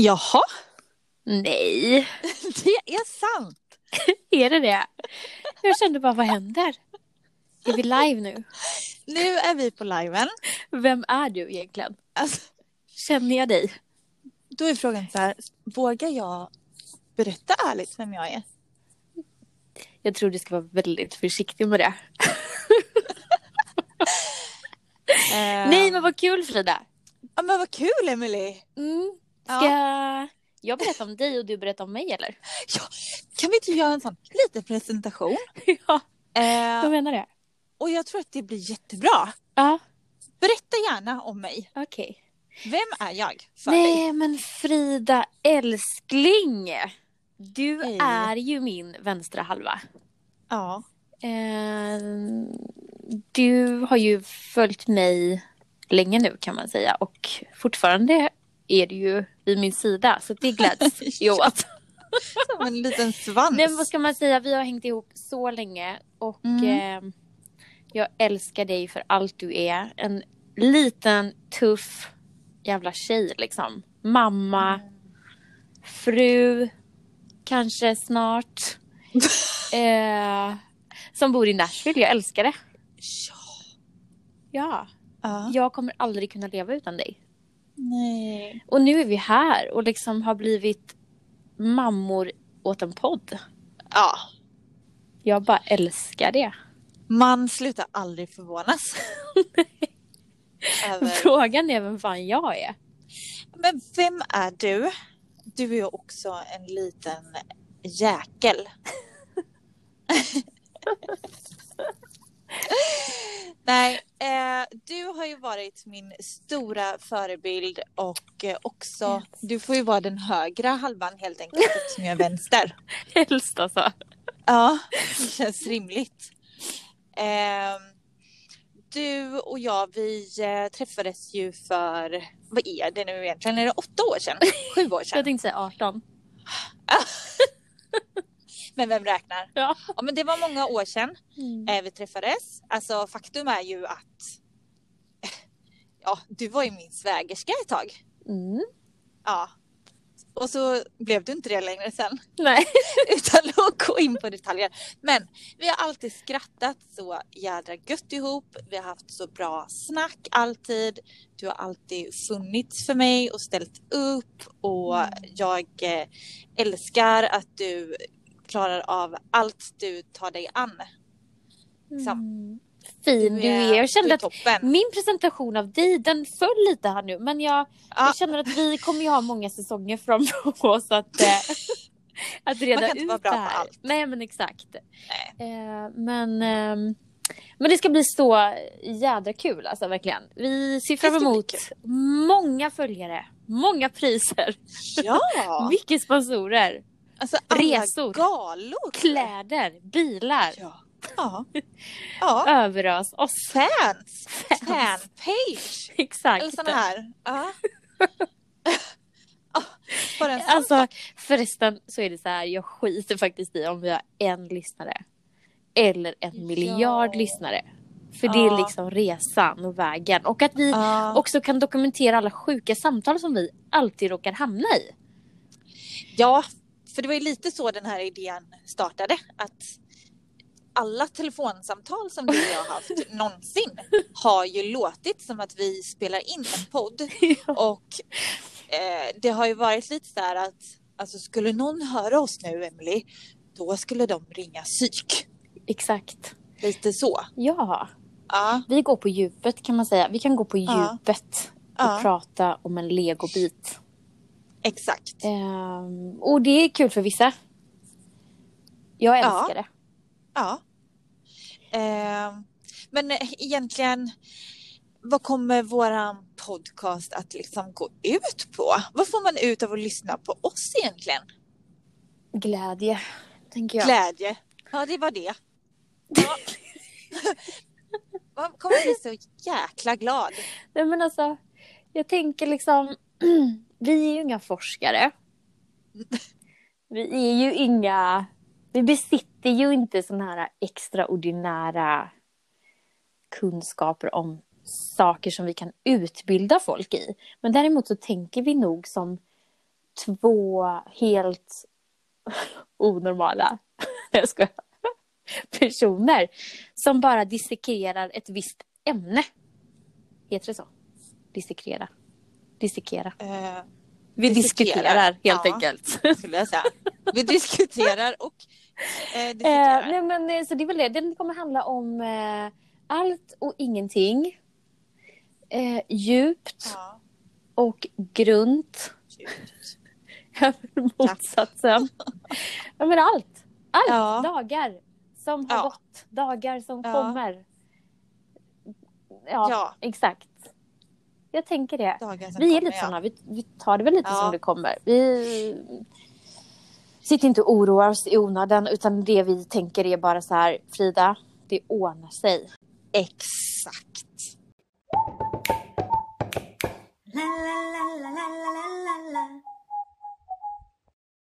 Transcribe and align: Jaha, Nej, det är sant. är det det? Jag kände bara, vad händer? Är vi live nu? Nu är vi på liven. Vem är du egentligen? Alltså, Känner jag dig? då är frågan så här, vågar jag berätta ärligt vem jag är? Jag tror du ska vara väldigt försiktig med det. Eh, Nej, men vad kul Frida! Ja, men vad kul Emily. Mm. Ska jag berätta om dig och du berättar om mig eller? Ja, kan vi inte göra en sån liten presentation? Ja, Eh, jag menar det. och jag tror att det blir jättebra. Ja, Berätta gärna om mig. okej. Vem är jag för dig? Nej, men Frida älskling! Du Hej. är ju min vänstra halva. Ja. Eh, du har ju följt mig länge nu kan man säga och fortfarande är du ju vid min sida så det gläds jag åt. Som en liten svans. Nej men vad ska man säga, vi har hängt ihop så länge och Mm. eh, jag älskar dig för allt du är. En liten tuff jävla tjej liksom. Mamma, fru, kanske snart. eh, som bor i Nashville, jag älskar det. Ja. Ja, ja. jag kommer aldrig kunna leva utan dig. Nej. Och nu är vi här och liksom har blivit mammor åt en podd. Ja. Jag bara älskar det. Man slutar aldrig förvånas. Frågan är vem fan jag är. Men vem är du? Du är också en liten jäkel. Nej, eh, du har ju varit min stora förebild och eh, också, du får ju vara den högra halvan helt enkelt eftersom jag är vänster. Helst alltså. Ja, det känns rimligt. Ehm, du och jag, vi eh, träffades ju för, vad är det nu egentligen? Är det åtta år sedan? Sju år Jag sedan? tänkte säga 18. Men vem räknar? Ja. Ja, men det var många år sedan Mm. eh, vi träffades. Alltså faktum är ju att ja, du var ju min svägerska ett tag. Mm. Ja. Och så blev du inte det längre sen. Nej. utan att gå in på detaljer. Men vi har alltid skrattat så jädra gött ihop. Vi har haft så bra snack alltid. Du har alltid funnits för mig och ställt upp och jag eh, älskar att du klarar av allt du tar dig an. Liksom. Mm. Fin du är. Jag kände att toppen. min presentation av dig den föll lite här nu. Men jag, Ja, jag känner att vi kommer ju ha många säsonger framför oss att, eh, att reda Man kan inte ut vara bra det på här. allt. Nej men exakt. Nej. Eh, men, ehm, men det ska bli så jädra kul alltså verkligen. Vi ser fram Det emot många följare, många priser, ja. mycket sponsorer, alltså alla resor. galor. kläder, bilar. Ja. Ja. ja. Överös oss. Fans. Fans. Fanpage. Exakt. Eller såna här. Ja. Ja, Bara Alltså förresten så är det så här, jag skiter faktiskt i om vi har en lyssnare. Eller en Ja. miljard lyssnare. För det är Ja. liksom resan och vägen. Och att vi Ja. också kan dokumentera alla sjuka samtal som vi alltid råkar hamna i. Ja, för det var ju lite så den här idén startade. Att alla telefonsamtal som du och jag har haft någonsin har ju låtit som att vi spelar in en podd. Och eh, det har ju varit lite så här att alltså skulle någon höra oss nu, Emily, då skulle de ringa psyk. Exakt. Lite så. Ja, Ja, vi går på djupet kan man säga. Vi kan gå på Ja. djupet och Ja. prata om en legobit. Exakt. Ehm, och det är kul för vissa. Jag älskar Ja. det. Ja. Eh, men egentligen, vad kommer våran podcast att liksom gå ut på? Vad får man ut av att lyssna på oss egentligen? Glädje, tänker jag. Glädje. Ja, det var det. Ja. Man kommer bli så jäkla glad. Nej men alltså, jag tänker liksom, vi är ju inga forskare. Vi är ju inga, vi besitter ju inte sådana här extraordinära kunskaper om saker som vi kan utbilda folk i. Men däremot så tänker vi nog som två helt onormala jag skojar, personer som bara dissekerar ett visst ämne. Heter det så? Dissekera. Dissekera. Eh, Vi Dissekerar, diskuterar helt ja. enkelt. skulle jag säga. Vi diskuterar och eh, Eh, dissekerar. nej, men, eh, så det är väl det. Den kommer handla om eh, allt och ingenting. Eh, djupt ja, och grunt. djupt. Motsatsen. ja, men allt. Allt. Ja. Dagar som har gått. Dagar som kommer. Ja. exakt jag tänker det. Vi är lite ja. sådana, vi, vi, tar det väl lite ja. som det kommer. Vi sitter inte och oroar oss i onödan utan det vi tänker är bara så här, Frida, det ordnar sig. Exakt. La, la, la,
Jaha, 0.00 0.42
Nej, 1.24 2.08
det 2.64 2.94
är 2.94 3.06
sant. 3.06 3.58
är 4.30 4.50
det 4.50 4.58
det? 4.60 4.86
Jag 5.62 5.78
kände 5.78 6.00
bara, 6.00 6.12
vad 6.12 6.26
händer? 6.26 6.76
Är 7.64 7.72
vi 7.72 7.82
live 7.82 8.20
nu? 8.20 8.44
Nu 9.06 9.36
är 9.38 9.54
vi 9.54 9.70
på 9.70 9.84
liven. 9.84 10.28
Vem 10.70 11.04
är 11.08 11.30
du 11.30 11.40
egentligen? 11.40 11.96
Alltså, 12.12 12.40
Känner 12.90 13.36
jag 13.36 13.48
dig? 13.48 13.72
då 14.48 14.64
är 14.64 14.74
frågan 14.74 15.06
så 15.12 15.18
här, 15.18 15.34
vågar 15.64 16.08
jag 16.08 16.50
berätta 17.16 17.54
ärligt 17.70 17.98
vem 17.98 18.12
jag 18.12 18.28
är? 18.32 18.42
Jag 20.02 20.14
tror 20.14 20.30
du 20.30 20.38
ska 20.38 20.54
vara 20.60 20.68
väldigt 20.72 21.14
försiktig 21.14 21.68
med 21.68 21.80
det. 21.80 21.94
Eh, 25.32 25.68
Nej, 25.70 25.90
men 25.90 26.02
vad 26.02 26.16
kul 26.16 26.44
Frida! 26.44 26.82
Ja, 27.36 27.42
men 27.42 27.58
vad 27.58 27.70
kul 27.70 28.08
Emily. 28.08 28.56
Mm. 28.76 29.18
Ska 29.48 30.28
jag 30.60 30.78
berätta 30.78 31.04
om 31.04 31.16
dig 31.16 31.38
och 31.38 31.46
du 31.46 31.56
berättar 31.56 31.84
om 31.84 31.92
mig 31.92 32.12
eller? 32.12 32.38
Ja, 32.76 32.82
kan 33.36 33.50
vi 33.50 33.56
inte 33.56 33.70
göra 33.72 33.92
en 33.94 34.00
sån 34.00 34.16
liten 34.44 34.62
presentation? 34.62 35.36
Ja, 35.86 36.00
Eh, 36.34 36.44
jag 36.54 36.90
menar 36.90 37.12
det. 37.12 37.26
och 37.78 37.90
jag 37.90 38.06
tror 38.06 38.20
att 38.20 38.32
det 38.32 38.42
blir 38.42 38.70
jättebra. 38.70 39.32
Ja, 39.54 39.78
Berätta 40.40 40.76
gärna 40.90 41.22
om 41.22 41.40
mig. 41.40 41.70
okej. 41.74 42.16
Vem 42.64 43.08
är 43.08 43.12
jag 43.12 43.48
för 43.56 43.70
dig? 43.70 43.80
Nej, 43.82 44.12
men 44.12 44.38
Frida 44.38 45.24
älskling! 45.42 46.70
Du 47.36 47.82
Hej. 47.84 47.98
är 48.02 48.36
ju 48.36 48.60
min 48.60 48.96
vänstra 49.00 49.42
halva. 49.42 49.80
Ja. 50.48 50.82
Eh, 51.22 51.98
du 53.32 53.80
har 53.90 53.96
ju 53.96 54.20
följt 54.54 54.86
mig 54.88 55.44
länge 55.88 56.18
nu 56.18 56.36
kan 56.40 56.54
man 56.54 56.68
säga 56.68 56.94
och 56.94 57.28
fortfarande 57.56 58.28
är 58.68 58.86
du 58.86 58.94
ju 58.94 59.24
vid 59.44 59.58
min 59.58 59.72
sida 59.72 60.18
så 60.22 60.34
det 60.34 60.52
gläds 60.52 61.00
jag 61.20 61.38
åt. 61.38 61.66
Som 62.56 62.66
en 62.66 62.82
liten 62.82 63.12
svans. 63.12 63.56
Nej 63.56 63.68
men 63.68 63.76
vad 63.76 63.86
ska 63.86 63.98
man 63.98 64.14
säga, 64.14 64.40
vi 64.40 64.54
har 64.54 64.64
hängt 64.64 64.84
ihop 64.84 65.10
så 65.14 65.50
länge 65.50 65.98
och 66.18 66.44
Mm. 66.44 67.04
eh, 67.04 67.10
jag 67.92 68.08
älskar 68.18 68.64
dig 68.64 68.88
för 68.88 69.02
allt 69.06 69.38
du 69.38 69.56
är. 69.56 69.92
En 69.96 70.22
liten 70.56 71.32
tuff 71.58 72.08
jävla 72.64 72.92
tjej 72.92 73.34
liksom. 73.38 73.82
Mamma, 74.02 74.80
fru, 75.84 76.68
kanske 77.44 77.96
snart. 77.96 78.60
eh, 79.72 80.54
som 81.12 81.32
bor 81.32 81.48
i 81.48 81.54
Nashville, 81.54 82.00
jag 82.00 82.10
älskar 82.10 82.44
det. 82.44 82.52
Ja. 82.96 83.34
Ja, 84.50 84.86
ja. 85.22 85.50
jag 85.54 85.72
kommer 85.72 85.94
aldrig 85.96 86.32
kunna 86.32 86.46
leva 86.46 86.74
utan 86.74 86.96
dig. 86.96 87.20
Nej. 87.78 88.64
Och 88.68 88.80
nu 88.80 89.00
är 89.00 89.04
vi 89.04 89.16
här 89.16 89.70
och 89.70 89.82
liksom 89.82 90.22
har 90.22 90.34
blivit 90.34 90.96
mammor 91.56 92.32
åt 92.62 92.82
en 92.82 92.92
podd. 92.92 93.38
Ja. 93.90 94.14
Jag 95.22 95.42
bara 95.42 95.58
älskar 95.58 96.32
det. 96.32 96.52
Man 97.06 97.48
slutar 97.48 97.86
aldrig 97.90 98.34
förvånas. 98.34 98.96
Frågan 101.22 101.70
är 101.70 101.80
vem 101.80 101.98
fan 101.98 102.26
jag 102.26 102.58
är. 102.58 102.74
Men 103.56 103.80
vem 103.96 104.22
är 104.28 104.50
du? 104.56 104.90
Du 105.44 105.78
är 105.78 105.94
också 105.94 106.40
en 106.58 106.64
liten 106.74 107.36
jäkel. 107.82 108.68
Nej, 113.66 114.00
eh, 114.20 114.66
du 114.86 115.04
har 115.04 115.26
ju 115.26 115.36
varit 115.36 115.86
min 115.86 116.12
stora 116.20 116.98
förebild 116.98 117.80
och 117.94 118.44
eh, 118.44 118.56
också, 118.62 119.22
du 119.40 119.60
får 119.60 119.76
ju 119.76 119.82
vara 119.82 120.00
den 120.00 120.18
högra 120.18 120.70
halvan 120.70 121.18
helt 121.18 121.40
enkelt 121.40 121.62
eftersom 121.76 122.04
jag 122.04 122.12
är 122.12 122.16
vänster. 122.16 122.76
Helst 123.14 123.58
alltså. 123.58 123.92
Ja, 124.46 124.78
det 125.18 125.30
känns 125.30 125.66
rimligt. 125.66 126.30
Ehm, 127.16 127.80
du 128.92 129.38
och 129.38 129.58
jag, 129.58 129.94
vi 129.94 130.28
eh, 130.40 130.68
träffades 130.68 131.34
ju 131.34 131.52
för, 131.52 132.24
vad 132.50 132.66
är 132.66 132.90
det 132.90 133.04
nu 133.04 133.24
egentligen? 133.24 133.58
Är 133.58 133.64
det 133.64 133.70
åtta 133.70 134.02
år 134.02 134.18
sedan? 134.18 134.36
Sju 134.74 134.86
år 134.90 135.00
Jag 135.00 135.06
sedan? 135.06 135.24
tänkte 135.24 135.42
säga 135.42 135.56
18. 135.58 136.00
Men 138.78 138.88
vem 138.88 139.04
räknar? 139.04 139.50
Ja. 139.54 139.76
Ja, 139.96 140.02
men 140.02 140.14
det 140.14 140.24
var 140.24 140.48
många 140.48 140.66
år 140.66 140.84
sedan 140.84 141.16
Mm. 141.36 141.68
eh, 141.68 141.82
vi 141.82 141.90
träffades. 141.90 142.62
Alltså 142.68 143.06
faktum 143.06 143.48
är 143.48 143.62
ju 143.62 143.86
att 143.86 144.40
ja, 146.04 146.18
du 146.28 146.48
var 146.48 146.64
ju 146.64 146.70
min 146.70 146.90
svägerska 146.92 147.52
ett 147.62 147.68
tag. 147.68 148.04
Mm. 148.28 148.64
Ja. 149.24 149.48
Och 150.34 150.50
så 150.50 150.82
blev 150.98 151.24
du 151.24 151.32
inte 151.32 151.48
det 151.48 151.60
längre 151.60 151.90
sen. 151.90 152.18
Nej. 152.38 152.64
utan 153.16 153.48
att 153.48 153.86
gå 153.86 153.98
in 153.98 154.16
på 154.22 154.30
detaljer. 154.30 154.70
Men 155.00 155.28
vi 155.58 155.68
har 155.68 155.76
alltid 155.76 156.12
skrattat 156.12 156.76
så 156.96 157.20
jädra 157.36 157.74
gött 157.74 158.12
ihop. 158.12 158.56
Vi 158.70 158.76
har 158.76 158.84
haft 158.84 159.10
så 159.10 159.26
bra 159.26 159.66
snack 159.68 160.28
alltid. 160.30 160.98
Du 161.36 161.46
har 161.46 161.54
alltid 161.54 162.14
funnits 162.14 162.86
för 162.86 162.94
mig 162.94 163.30
och 163.30 163.40
ställt 163.40 163.94
upp 163.94 164.42
och 164.60 164.96
jag 165.34 165.66
eh, 165.82 166.08
älskar 166.56 167.22
att 167.22 167.56
du 167.56 167.96
klarar 168.48 168.82
av 168.86 169.16
allt 169.30 169.74
du 169.80 170.02
tar 170.02 170.30
dig 170.30 170.48
an. 170.52 170.72
Liksom. 171.90 172.12
Mm. 172.18 172.58
Fin 173.04 173.34
du 173.34 173.42
är. 173.42 173.74
Jag 173.74 173.90
kände 173.90 174.14
att 174.14 174.20
toppen. 174.20 174.70
min 174.70 174.90
presentation 174.94 175.56
av 175.56 175.72
dig 175.72 175.98
den 175.98 176.26
föll 176.38 176.70
lite 176.70 176.88
här 176.88 177.02
nu. 177.02 177.18
Men 177.18 177.40
jag, 177.40 177.66
Ja, 177.96 178.06
jag 178.06 178.16
känner 178.16 178.38
att 178.38 178.48
vi 178.48 178.78
kommer 178.78 179.00
ju 179.00 179.08
ha 179.08 179.20
många 179.20 179.50
säsonger 179.50 179.96
framför 179.96 180.66
oss 180.66 180.90
att, 180.90 181.20
eh, 181.20 181.26
att 182.44 182.60
reda 182.60 182.80
Man 182.80 182.88
kan 182.88 182.96
inte 182.98 183.02
ut 183.02 183.08
vara 183.08 183.18
bra 183.18 183.30
det 183.30 183.36
på 183.36 183.42
här. 183.42 183.60
allt. 183.60 183.78
Nej 183.82 184.06
men 184.06 184.22
exakt. 184.22 184.66
Nej. 185.38 185.50
Eh, 185.52 185.90
men, 185.94 186.42
ehm, 186.42 186.94
men 187.58 187.70
det 187.70 187.78
ska 187.78 187.88
bli 187.88 188.04
så 188.04 188.54
jädra 188.82 189.32
kul 189.32 189.66
alltså 189.66 189.88
verkligen. 189.88 190.22
Vi 190.36 190.80
ser 190.80 190.96
fram 190.96 191.12
Det 191.12 191.18
emot 191.18 191.54
många 192.28 192.70
följare, 192.70 193.26
många 193.46 193.88
priser, 193.88 194.56
ja. 195.02 195.20
mycket 195.70 196.02
sponsorer, 196.02 196.82
alltså 197.18 197.36
alla 197.48 197.60
resor. 197.82 198.12
galor. 198.12 198.90
kläder, 198.92 199.80
bilar. 199.90 200.54
Ja. 200.56 200.80
Ja. 201.16 201.44
ja. 202.20 202.44
Överös 202.48 203.12
oss. 203.18 203.32
Fans. 203.52 204.26
Fans. 204.28 204.60
Fanpage. 204.60 205.90
Exakt. 205.96 206.42
Eller 206.42 206.52
såna 206.56 206.70
här. 206.70 207.12
Ja. 207.24 207.52
Ja, 209.54 209.62
Bara 210.20 210.34
Alltså 210.46 210.86
förresten 211.16 211.80
så 211.86 212.00
är 212.00 212.10
det 212.10 212.18
så 212.18 212.28
här, 212.28 212.44
jag 212.44 212.64
skiter 212.64 213.16
faktiskt 213.16 213.56
i 213.56 213.66
om 213.66 213.80
vi 213.80 213.90
har 213.90 214.00
en 214.18 214.48
lyssnare. 214.48 214.92
Eller 215.74 216.14
en 216.20 216.32
Ja. 216.34 216.42
miljard 216.46 217.16
lyssnare. 217.16 217.64
För 218.20 218.28
det 218.28 218.38
är 218.38 218.46
Ja. 218.46 218.58
liksom 218.58 218.90
resan 218.90 219.64
och 219.64 219.78
vägen. 219.78 220.26
Och 220.26 220.42
att 220.42 220.52
vi 220.54 220.70
Ja. 220.70 221.14
också 221.18 221.40
kan 221.40 221.58
dokumentera 221.58 222.16
alla 222.18 222.30
sjuka 222.30 222.74
samtal 222.74 223.20
som 223.20 223.34
vi 223.34 223.50
alltid 223.70 224.10
råkar 224.10 224.32
hamna 224.32 224.68
i. 224.76 224.94
Ja, 226.16 226.44
för 226.94 227.02
det 227.02 227.08
var 227.08 227.14
ju 227.14 227.20
lite 227.20 227.50
så 227.50 227.70
den 227.70 227.86
här 227.86 228.00
idén 228.00 228.42
startade. 228.66 229.18
Att 229.36 229.62
alla 230.72 231.06
telefonsamtal 231.06 232.10
som 232.10 232.26
du 232.26 232.32
och 232.32 232.44
jag 232.54 232.64
har 232.64 232.74
haft 232.74 232.90
någonsin 233.12 233.78
har 234.14 234.44
ju 234.44 234.72
låtit 234.72 235.22
som 235.22 235.40
att 235.40 235.54
vi 235.58 235.82
spelar 235.82 236.18
in 236.38 236.44
en 236.58 236.64
podd. 236.72 237.00
Och 237.46 237.84
eh, 238.68 239.16
det 239.22 239.28
har 239.30 239.46
ju 239.46 239.54
varit 239.54 239.90
lite 239.90 240.08
så 240.08 240.20
här 240.20 240.36
att 240.36 240.54
alltså 240.96 241.18
skulle 241.18 241.52
någon 241.52 241.82
höra 241.82 242.20
oss 242.20 242.38
nu, 242.42 242.64
Emily, 242.64 243.02
då 243.56 243.76
skulle 243.76 244.06
de 244.06 244.24
ringa 244.30 244.62
psyk. 244.62 245.26
Exakt. 245.66 246.34
Lite 246.62 246.92
så. 246.92 247.20
Ja, 247.36 247.88
Ja, 248.30 248.62
vi 248.68 248.82
går 248.82 248.96
på 248.96 249.08
djupet 249.08 249.62
kan 249.62 249.76
man 249.76 249.86
säga. 249.86 250.08
Vi 250.08 250.18
kan 250.18 250.36
gå 250.36 250.44
på 250.44 250.58
Ja. 250.58 250.90
djupet 250.92 251.50
och 251.54 251.84
Ja. 251.84 251.98
prata 252.02 252.58
om 252.62 252.78
en 252.78 252.88
legobit. 252.88 253.78
Exakt. 254.62 255.24
Ehm, 255.24 256.18
och 256.20 256.42
det 256.42 256.50
är 256.64 256.68
kul 256.68 256.90
för 256.90 257.02
vissa. 257.02 257.32
Jag 258.98 259.18
älskar 259.18 259.54
Ja. 259.54 259.54
det. 259.54 259.66
Ja. 260.34 260.60
Eh, 261.78 262.38
men 262.90 263.10
egentligen, 263.38 264.10
vad 265.02 265.22
kommer 265.22 265.62
våran 265.62 266.16
podcast 266.46 267.12
att 267.12 267.34
liksom 267.34 267.72
gå 267.72 267.88
ut 268.02 268.56
på? 268.56 268.74
Vad 268.94 269.08
får 269.08 269.22
man 269.22 269.36
ut 269.50 269.62
av 269.62 269.72
att 269.72 269.78
lyssna 269.78 270.18
på 270.18 270.34
oss 270.40 270.72
egentligen? 270.82 271.22
Glädje, 272.32 273.00
tänker 273.50 273.78
jag. 273.78 273.86
Glädje. 273.86 274.36
Ja, 274.72 274.86
det 274.86 274.98
var 274.98 275.10
det. 275.10 275.34
Ja. 276.08 276.36
Man 278.36 278.52
kommer 278.58 278.82
bli 278.84 278.94
så 279.18 279.26
jäkla 279.50 279.96
glad. 279.96 280.32
Nej 280.74 280.84
men 280.84 281.02
alltså, 281.02 281.36
jag 281.92 282.08
tänker 282.08 282.46
liksom, 282.46 282.96
vi 283.78 284.10
är 284.10 284.14
ju 284.14 284.20
inga 284.20 284.38
forskare. 284.38 285.10
Vi 286.88 287.30
är 287.30 287.34
ju 287.34 287.54
inga, 287.54 288.26
vi 288.72 288.82
besitter 288.82 289.50
ju 289.50 289.72
inte 289.72 290.02
sådana 290.02 290.24
här 290.24 290.48
extraordinära 290.60 292.10
kunskaper 293.40 294.14
om 294.14 294.42
saker 294.64 295.30
som 295.30 295.46
vi 295.46 295.54
kan 295.54 295.72
utbilda 295.84 296.60
folk 296.60 296.94
i. 296.94 297.14
Men 297.40 297.52
däremot 297.52 297.88
så 297.88 297.96
tänker 297.96 298.42
vi 298.42 298.54
nog 298.54 298.88
som 298.88 299.18
två 300.04 300.64
helt 300.86 301.64
onormala 302.76 303.58
jag 304.10 304.28
skojar, 304.28 304.50
personer 305.58 306.28
som 306.74 307.00
bara 307.00 307.24
dissekerar 307.24 308.10
ett 308.14 308.30
visst 308.30 308.62
ämne. 308.84 309.22
Heter 310.30 310.46
det 310.46 310.54
så? 310.54 310.68
Dissekera. 311.32 311.88
Dissekera. 312.58 313.12
Eh, 313.18 313.28
Vi 314.14 314.28
Dissekerar, 314.28 314.34
diskuterar 314.34 315.12
helt 315.12 315.20
ja. 315.44 315.54
enkelt. 315.54 315.88
skulle 316.18 316.36
jag 316.36 316.48
säga. 316.48 316.62
Vi 317.14 317.22
diskuterar 317.22 318.14
och 318.18 318.34
eh, 319.14 319.28
Eh, 319.28 319.34
dissekerar. 319.34 319.86
nej, 319.90 320.02
men, 320.02 320.30
eh, 320.30 320.44
så 320.46 320.54
det 320.54 320.64
är 320.64 320.66
väl 320.66 320.76
det. 320.78 320.88
Den 320.88 321.14
kommer 321.14 321.34
handla 321.34 321.62
om 321.64 322.00
eh, 322.00 322.52
allt 322.86 323.36
och 323.38 323.54
ingenting. 323.58 324.38
Eh, 325.50 325.80
djupt 325.88 326.70
ja, 326.74 327.00
och 327.54 327.86
grunt. 327.96 328.94
djupt. 329.18 329.78
Motsatsen. 330.98 331.88
ja, 332.78 332.86
men 332.86 332.98
allt. 332.98 333.44
Allt. 333.70 333.88
Ja. 333.88 334.20
Dagar 334.24 334.80
som 335.24 335.50
har 335.50 335.62
gått. 335.62 336.06
Dagar 336.10 336.60
som 336.60 336.82
kommer. 336.82 337.44
Ja. 339.26 339.74
exakt 339.80 340.28
jag 341.30 341.46
tänker 341.46 341.78
det. 341.78 341.96
Vi 342.38 342.56
är 342.56 342.60
lite 342.60 342.76
ja. 342.76 342.80
sådana, 342.80 343.00
vi, 343.00 343.14
vi, 343.28 343.42
tar 343.42 343.78
det 343.78 343.84
väl 343.84 343.94
lite 343.94 344.10
ja. 344.10 344.14
som 344.14 344.32
det 344.32 344.38
kommer. 344.38 344.78
Vi 344.84 345.56
sitter 347.00 347.28
inte 347.28 347.42
och 347.42 347.52
oroar 347.52 347.88
oss 347.88 348.06
i 348.06 348.18
onödan 348.18 348.66
utan 348.66 349.04
det 349.04 349.22
vi 349.22 349.44
tänker 349.44 349.86
är 349.86 349.96
bara 349.96 350.22
så 350.22 350.34
här, 350.34 350.58
Frida, 350.76 351.16
det 351.48 351.60
ordnar 351.66 352.10
sig. 352.10 352.48
Exakt. 352.92 354.08
La, 357.14 357.20
la, 357.20 358.10
la, 359.12 359.57